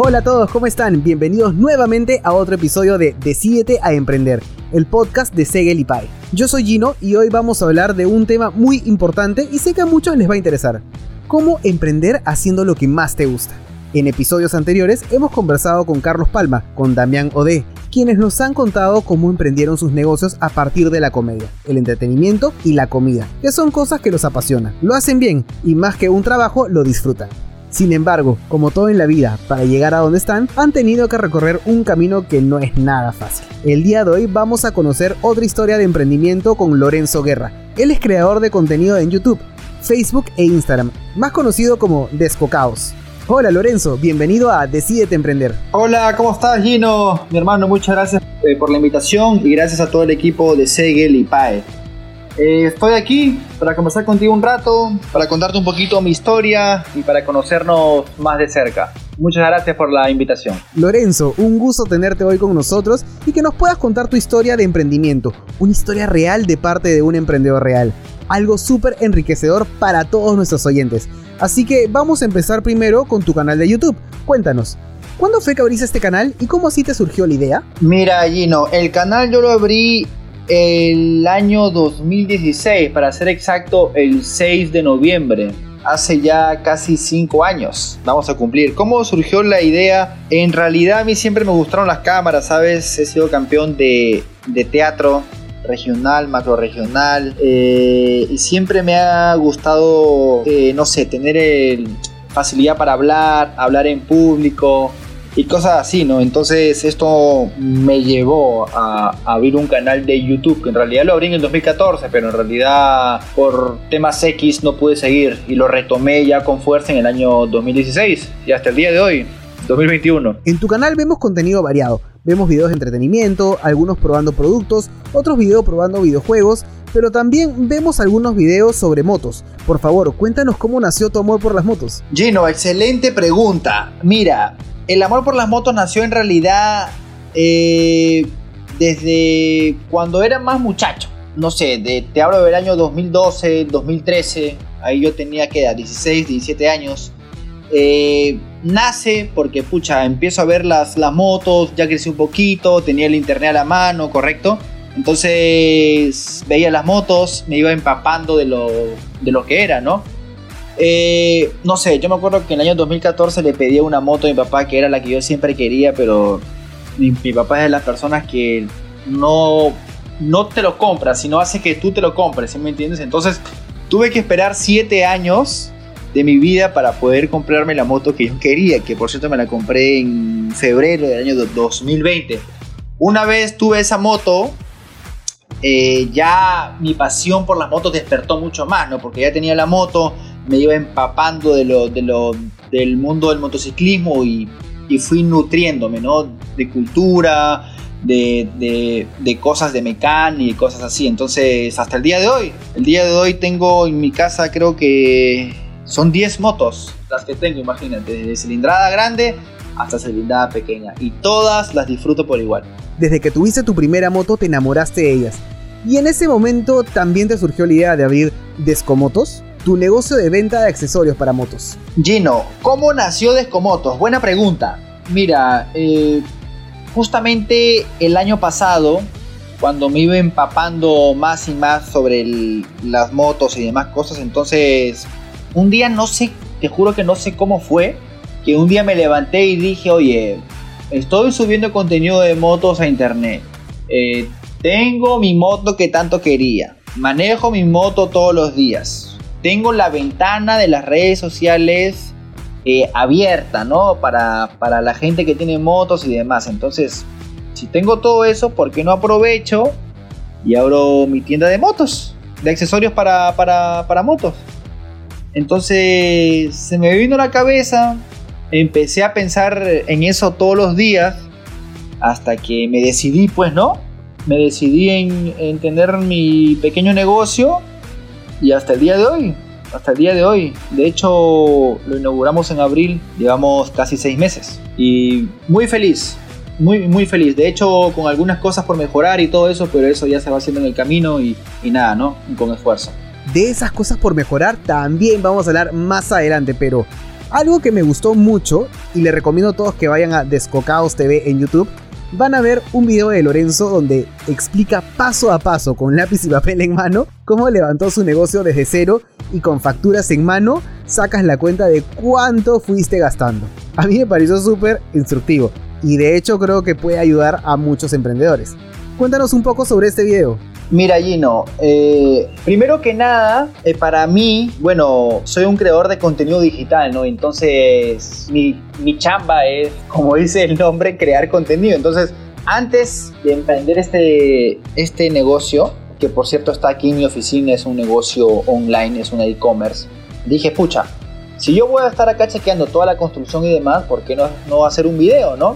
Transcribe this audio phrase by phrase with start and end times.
[0.00, 1.02] Hola a todos, ¿cómo están?
[1.02, 4.40] Bienvenidos nuevamente a otro episodio de Decídete a Emprender,
[4.70, 6.08] el podcast de Segel y Pai.
[6.30, 9.74] Yo soy Gino y hoy vamos a hablar de un tema muy importante y sé
[9.74, 10.82] que a muchos les va a interesar.
[11.26, 13.54] ¿Cómo emprender haciendo lo que más te gusta?
[13.92, 19.00] En episodios anteriores hemos conversado con Carlos Palma, con Damián Ode, quienes nos han contado
[19.00, 23.50] cómo emprendieron sus negocios a partir de la comedia, el entretenimiento y la comida, que
[23.50, 24.76] son cosas que los apasionan.
[24.80, 27.28] Lo hacen bien y más que un trabajo lo disfrutan.
[27.70, 31.18] Sin embargo, como todo en la vida, para llegar a donde están, han tenido que
[31.18, 33.46] recorrer un camino que no es nada fácil.
[33.64, 37.52] El día de hoy vamos a conocer otra historia de emprendimiento con Lorenzo Guerra.
[37.76, 39.38] Él es creador de contenido en YouTube,
[39.82, 42.94] Facebook e Instagram, más conocido como Descocaos.
[43.26, 45.54] Hola Lorenzo, bienvenido a Decídete Emprender.
[45.72, 47.26] Hola, ¿cómo estás Gino?
[47.28, 50.66] Mi hermano, muchas gracias eh, por la invitación y gracias a todo el equipo de
[50.66, 51.62] Segel y PAE.
[52.38, 57.02] Eh, estoy aquí para conversar contigo un rato, para contarte un poquito mi historia y
[57.02, 58.92] para conocernos más de cerca.
[59.16, 60.56] Muchas gracias por la invitación.
[60.76, 64.62] Lorenzo, un gusto tenerte hoy con nosotros y que nos puedas contar tu historia de
[64.62, 67.92] emprendimiento, una historia real de parte de un emprendedor real.
[68.28, 71.08] Algo súper enriquecedor para todos nuestros oyentes.
[71.40, 73.96] Así que vamos a empezar primero con tu canal de YouTube.
[74.26, 74.78] Cuéntanos,
[75.16, 77.62] ¿cuándo fue que abriste este canal y cómo así te surgió la idea?
[77.80, 80.06] Mira, Gino, el canal yo lo abrí
[80.48, 85.50] el año 2016, para ser exacto, el 6 de noviembre.
[85.84, 88.74] Hace ya casi 5 años vamos a cumplir.
[88.74, 90.16] ¿Cómo surgió la idea?
[90.28, 92.98] En realidad a mí siempre me gustaron las cámaras, ¿sabes?
[92.98, 95.22] He sido campeón de, de teatro
[95.66, 101.80] regional, macro regional eh, y siempre me ha gustado, eh, no sé, tener
[102.28, 104.92] facilidad para hablar, hablar en público,
[105.38, 106.20] y cosas así, ¿no?
[106.20, 111.28] Entonces esto me llevó a, abrir un canal de YouTube, que en realidad lo abrí
[111.28, 116.26] en el 2014, pero en realidad por temas X no pude seguir y lo retomé
[116.26, 119.26] ya con fuerza en el año 2016 y hasta el día de hoy.
[119.68, 120.38] 2021.
[120.44, 122.00] En tu canal vemos contenido variado.
[122.24, 128.34] Vemos videos de entretenimiento, algunos probando productos, otros videos probando videojuegos, pero también vemos algunos
[128.34, 129.44] videos sobre motos.
[129.66, 132.02] Por favor, cuéntanos cómo nació tu amor por las motos.
[132.14, 133.92] Gino, excelente pregunta.
[134.02, 134.56] Mira,
[134.86, 136.88] el amor por las motos nació en realidad
[137.34, 138.26] eh,
[138.78, 141.08] desde cuando era más muchacho.
[141.36, 141.78] No sé,
[142.12, 144.56] te hablo del año 2012, 2013.
[144.82, 147.12] Ahí yo tenía que 16, 17 años.
[147.70, 153.06] Eh, nace porque, pucha, empiezo a ver las, las motos, ya crecí un poquito, tenía
[153.06, 154.58] el internet a la mano, correcto.
[154.98, 158.68] Entonces veía las motos, me iba empapando de lo,
[159.20, 160.02] de lo que era, ¿no?
[160.76, 164.26] Eh, no sé, yo me acuerdo que en el año 2014 le pedí una moto
[164.26, 166.40] a mi papá que era la que yo siempre quería, pero
[166.96, 168.66] mi, papá es de las personas que
[169.06, 169.72] no,
[170.18, 172.98] no te lo compra, sino hace que tú te lo compres, ¿sí me entiendes?
[172.98, 173.40] Entonces
[173.88, 175.70] tuve que esperar 7 años
[176.12, 179.36] de mi vida para poder comprarme la moto que yo quería, que por cierto me
[179.36, 182.40] la compré en febrero del año 2020.
[182.98, 184.50] Una vez tuve esa moto,
[185.62, 188.98] eh, ya mi pasión por las motos despertó mucho más, ¿no?
[188.98, 190.14] Porque ya tenía la moto,
[190.46, 192.32] me iba empapando de lo, de lo,
[192.70, 194.48] del mundo del motociclismo y,
[194.88, 196.28] y fui nutriéndome, ¿no?
[196.56, 201.06] De cultura, de, de, de, cosas de mecánica y cosas así.
[201.06, 204.76] Entonces, hasta el día de hoy, el día de hoy tengo en mi casa creo
[204.76, 205.54] que
[205.88, 209.36] son 10 motos las que tengo, imagínate, desde cilindrada grande
[209.76, 210.92] hasta cilindrada pequeña.
[211.00, 212.62] Y todas las disfruto por igual.
[212.98, 215.36] Desde que tuviste tu primera moto te enamoraste de ellas.
[215.86, 220.30] Y en ese momento también te surgió la idea de abrir Descomotos tu negocio de
[220.30, 221.76] venta de accesorios para motos.
[222.02, 223.98] Gino, ¿cómo nació Descomotos?
[223.98, 224.78] Buena pregunta.
[225.10, 226.22] Mira, eh,
[226.94, 229.00] justamente el año pasado,
[229.60, 232.24] cuando me iba empapando más y más sobre
[232.84, 235.06] las motos y demás cosas, entonces
[235.54, 237.96] un día no sé, te juro que no sé cómo fue,
[238.44, 240.38] que un día me levanté y dije, oye,
[240.90, 243.42] estoy subiendo contenido de motos a internet.
[243.88, 244.28] Eh,
[244.62, 246.76] tengo mi moto que tanto quería.
[246.96, 252.12] Manejo mi moto todos los días tengo la ventana de las redes sociales
[252.64, 253.96] eh, abierta, ¿no?
[254.00, 256.46] Para, para la gente que tiene motos y demás.
[256.48, 257.04] Entonces,
[257.54, 259.72] si tengo todo eso, ¿por qué no aprovecho
[260.44, 262.14] y abro mi tienda de motos?
[262.42, 264.34] De accesorios para, para, para motos.
[265.34, 267.96] Entonces, se me vino a la cabeza.
[268.50, 271.16] Empecé a pensar en eso todos los días.
[272.00, 273.78] Hasta que me decidí, pues, ¿no?
[274.26, 277.60] Me decidí en, en tener mi pequeño negocio
[278.40, 279.34] y hasta el día de hoy,
[279.72, 280.52] hasta el día de hoy.
[280.70, 284.60] De hecho, lo inauguramos en abril, llevamos casi seis meses.
[284.76, 286.16] Y muy feliz,
[286.58, 287.36] muy, muy feliz.
[287.36, 290.38] De hecho, con algunas cosas por mejorar y todo eso, pero eso ya se va
[290.38, 292.16] haciendo en el camino y, y nada, ¿no?
[292.36, 292.90] Con esfuerzo.
[293.32, 296.86] De esas cosas por mejorar también vamos a hablar más adelante, pero
[297.30, 301.28] Algo que me gustó mucho y le recomiendo a todos que vayan a Descocados TV
[301.28, 301.68] en YouTube,
[302.12, 306.30] van a ver un video de Lorenzo donde explica paso a paso con lápiz y
[306.30, 311.22] papel en mano cómo levantó su negocio desde cero y con facturas en mano sacas
[311.22, 313.46] la cuenta de cuánto fuiste gastando.
[313.76, 315.52] A mí me pareció súper instructivo
[315.82, 318.56] y de hecho creo que puede ayudar a muchos emprendedores.
[318.96, 320.38] Cuéntanos un poco sobre este video.
[320.70, 326.42] Mira, Gino, eh, primero que nada, eh, para mí, bueno, soy un creador de contenido
[326.42, 327.06] digital, ¿no?
[327.06, 331.74] Entonces, mi, mi chamba es, como dice el nombre, crear contenido.
[331.74, 332.12] Entonces,
[332.44, 337.64] antes de emprender este, este negocio, que por cierto está aquí en mi oficina, es
[337.64, 339.88] un negocio online, es un e-commerce,
[340.26, 340.84] dije, pucha,
[341.38, 344.28] si yo voy a estar acá chequeando toda la construcción y demás, ¿por qué no,
[344.48, 345.54] no hacer un video, no?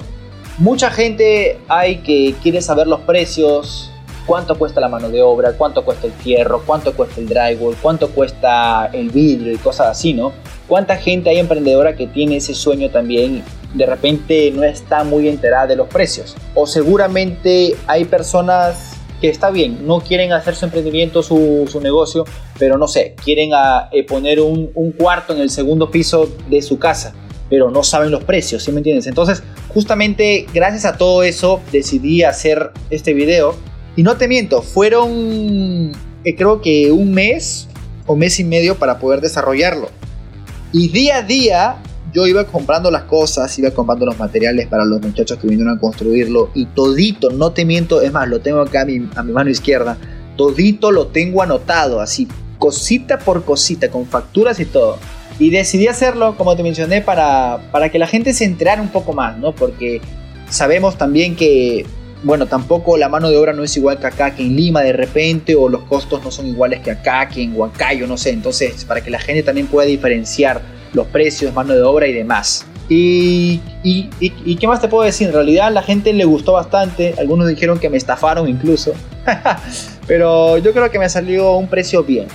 [0.57, 3.92] Mucha gente hay que quiere saber los precios,
[4.27, 8.11] cuánto cuesta la mano de obra, cuánto cuesta el fierro, cuánto cuesta el drywall, cuánto
[8.11, 10.33] cuesta el vidrio y cosas así, ¿no?
[10.69, 13.43] ¿Cuánta gente hay emprendedora que tiene ese sueño también
[13.75, 16.37] de repente no está muy enterada de los precios?
[16.55, 22.25] O seguramente hay personas que está bien, no quieren hacer su emprendimiento, su, su negocio,
[22.59, 26.61] pero no sé, quieren ah, eh, poner un, un cuarto en el segundo piso de
[26.63, 27.15] su casa
[27.53, 29.07] pero no saben los precios, ¿sí me entiendes?
[29.07, 33.55] Entonces, justamente gracias a todo eso decidí hacer este video
[33.97, 35.93] y no te miento, fueron
[36.25, 37.69] eh, creo que un mes
[38.07, 39.89] o mes y medio para poder desarrollarlo.
[40.73, 41.77] Y día a día
[42.13, 45.81] yo iba comprando las cosas, iba comprando los materiales para los muchachos que vinieron a
[45.81, 49.33] construirlo y todito, no te miento, es más, lo tengo acá a mi, a mi
[49.33, 49.97] mano izquierda,
[50.37, 52.29] todito lo tengo anotado, así,
[52.59, 54.99] cosita por cosita, con facturas y todo.
[55.39, 59.13] Y decidí hacerlo, como te mencioné, para, para que la gente se enterara un poco
[59.13, 59.53] más, ¿no?
[59.53, 60.01] Porque
[60.49, 61.87] sabemos también que
[62.23, 64.93] bueno, tampoco la mano de obra no es igual que acá, que en Lima de
[64.93, 68.31] repente, o los costos no son iguales que acá, que en Huancayo, no sé.
[68.31, 72.65] Entonces, para que la gente también pueda diferenciar los precios, mano de obra y demás.
[72.89, 75.29] Y, y, y, qué más te puedo decir?
[75.29, 77.15] En realidad a la gente le gustó bastante.
[77.19, 78.93] Algunos dijeron que me estafaron incluso.
[80.07, 82.27] Pero yo creo que me salió un precio bien.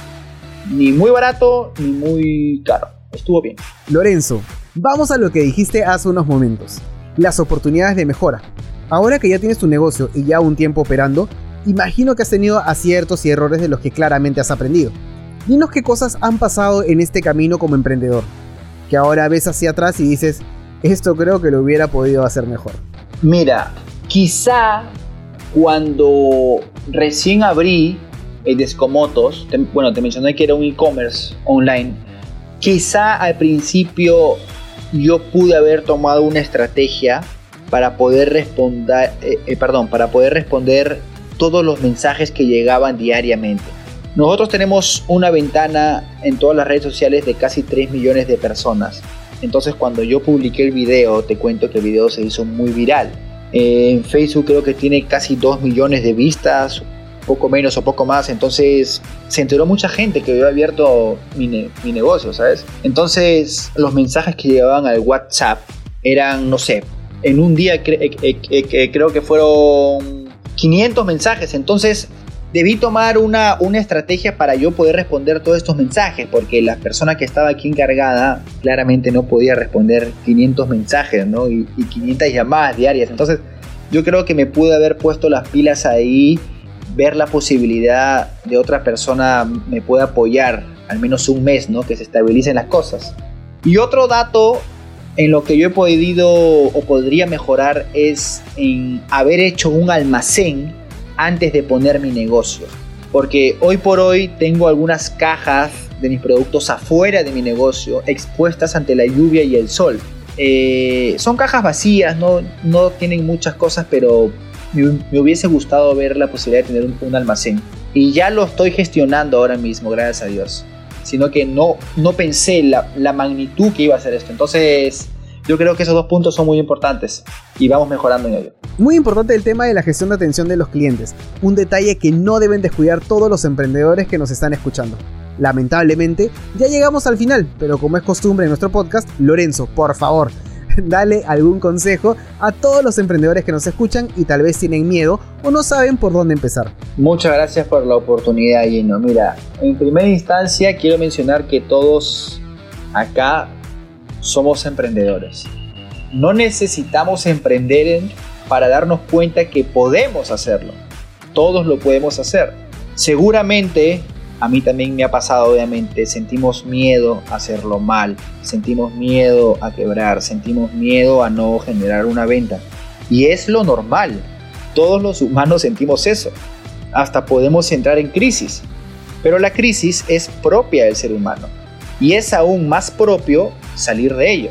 [0.69, 2.87] Ni muy barato ni muy caro.
[3.11, 3.55] Estuvo bien.
[3.89, 4.41] Lorenzo,
[4.73, 6.79] vamos a lo que dijiste hace unos momentos.
[7.17, 8.41] Las oportunidades de mejora.
[8.89, 11.27] Ahora que ya tienes tu negocio y ya un tiempo operando,
[11.65, 14.91] imagino que has tenido aciertos y errores de los que claramente has aprendido.
[15.45, 18.23] Dinos qué cosas han pasado en este camino como emprendedor,
[18.89, 20.39] que ahora ves hacia atrás y dices,
[20.83, 22.71] esto creo que lo hubiera podido hacer mejor.
[23.21, 23.73] Mira,
[24.07, 24.83] quizá
[25.53, 27.97] cuando recién abrí
[28.45, 31.93] el Descomotos, bueno, te mencioné que era un e-commerce online,
[32.59, 34.35] quizá al principio
[34.93, 37.21] yo pude haber tomado una estrategia
[37.69, 40.99] para poder responder, eh, eh, perdón, para poder responder
[41.37, 43.63] todos los mensajes que llegaban diariamente.
[44.15, 49.01] Nosotros tenemos una ventana en todas las redes sociales de casi 3 millones de personas.
[49.41, 53.11] Entonces cuando yo publiqué el video, te cuento que el video se hizo muy viral.
[53.53, 56.81] en Facebook creo que tiene casi 2 millones de vistas,
[57.27, 58.29] poco menos o poco más.
[58.29, 62.65] Entonces se enteró mucha gente que había abierto mi, mi negocio, ¿sabes?
[62.81, 65.59] Entonces los mensajes que llegaban al WhatsApp
[66.01, 66.83] eran, no sé,
[67.23, 67.81] en un día eh,
[68.21, 71.53] eh, eh, creo que fueron 500 mensajes.
[71.53, 72.07] Entonces
[72.53, 77.15] debí tomar una, una estrategia para yo poder responder todos estos mensajes, porque la persona
[77.15, 81.49] que estaba aquí encargada claramente no podía responder 500 mensajes ¿no?
[81.49, 83.09] y, y 500 llamadas diarias.
[83.09, 83.39] Entonces
[83.92, 86.39] yo creo que me pude haber puesto las pilas ahí,
[86.95, 91.81] ver la posibilidad de otra persona me pueda apoyar al menos un mes, ¿no?
[91.81, 93.13] que se estabilicen las cosas.
[93.65, 94.61] Y otro dato
[95.18, 100.74] en lo que yo he podido o podría mejorar es en haber hecho un almacén
[101.18, 102.68] antes de poner mi negocio.
[103.12, 105.71] Porque hoy por hoy tengo algunas cajas
[106.02, 110.00] de mis productos afuera de mi negocio, expuestas ante la lluvia y el sol.
[110.38, 114.31] Eh, son cajas vacías, no, no tienen muchas cosas, pero
[114.74, 117.59] me, hubiese gustado ver la posibilidad de tener un, almacén.
[117.95, 120.66] Y ya lo estoy gestionando ahora mismo, gracias a Dios
[121.07, 124.31] sino que no, no pensé la, la magnitud que iba a ser esto.
[124.31, 125.07] Entonces,
[125.47, 127.23] yo creo que esos dos puntos son muy importantes
[127.57, 128.54] y vamos mejorando en ello.
[128.78, 132.11] Muy importante el tema de la gestión de atención de los clientes, un detalle que
[132.11, 134.97] no deben descuidar todos los emprendedores que nos están escuchando.
[135.40, 140.31] Lamentablemente, ya llegamos al final, pero como es costumbre en nuestro podcast, Lorenzo, por favor,
[140.83, 145.19] dale algún consejo a todos los emprendedores que nos escuchan y tal vez tienen miedo
[145.43, 146.71] o no saben por dónde empezar.
[146.97, 148.99] Muchas gracias por la oportunidad, Gino.
[148.99, 152.41] Mira, en primera instancia quiero mencionar que todos
[152.93, 153.47] acá
[154.19, 155.45] somos emprendedores.
[156.13, 158.03] No necesitamos emprender
[158.47, 160.73] para darnos cuenta que podemos hacerlo.
[161.33, 162.53] Todos lo podemos hacer.
[162.95, 164.01] Seguramente
[164.39, 169.73] A mí también me ha pasado, obviamente, sentimos miedo a hacerlo mal, sentimos miedo a
[169.73, 172.59] quebrar, sentimos miedo a no generar una venta.
[173.09, 174.21] Y es lo normal,
[174.75, 176.29] todos los humanos sentimos eso.
[176.94, 178.61] Hasta podemos entrar en crisis.
[179.23, 181.47] Pero la crisis es propia del ser humano.
[181.99, 184.49] Y es aún más propio salir de ello.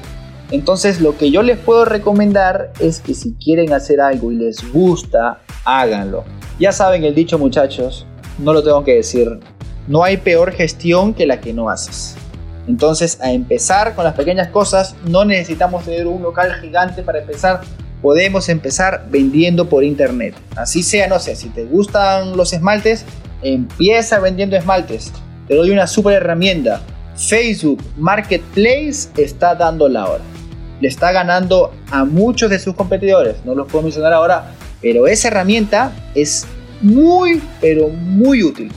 [0.51, 4.73] Entonces lo que yo les puedo recomendar es que si quieren hacer algo y les
[4.73, 6.25] gusta, háganlo.
[6.59, 8.05] Ya saben el dicho muchachos,
[8.39, 9.39] no lo tengo que decir,
[9.87, 12.15] no hay peor gestión que la que no haces.
[12.67, 17.61] Entonces a empezar con las pequeñas cosas, no necesitamos tener un local gigante para empezar,
[18.03, 20.35] podemos empezar vendiendo por internet.
[20.57, 23.05] Así sea, no sé, si te gustan los esmaltes,
[23.43, 25.13] empieza vendiendo esmaltes.
[25.47, 26.81] Te doy una super herramienta.
[27.17, 30.23] Facebook Marketplace está dando la hora
[30.81, 33.37] le está ganando a muchos de sus competidores.
[33.45, 36.47] No los puedo mencionar ahora, pero esa herramienta es
[36.83, 38.71] muy, pero muy útil.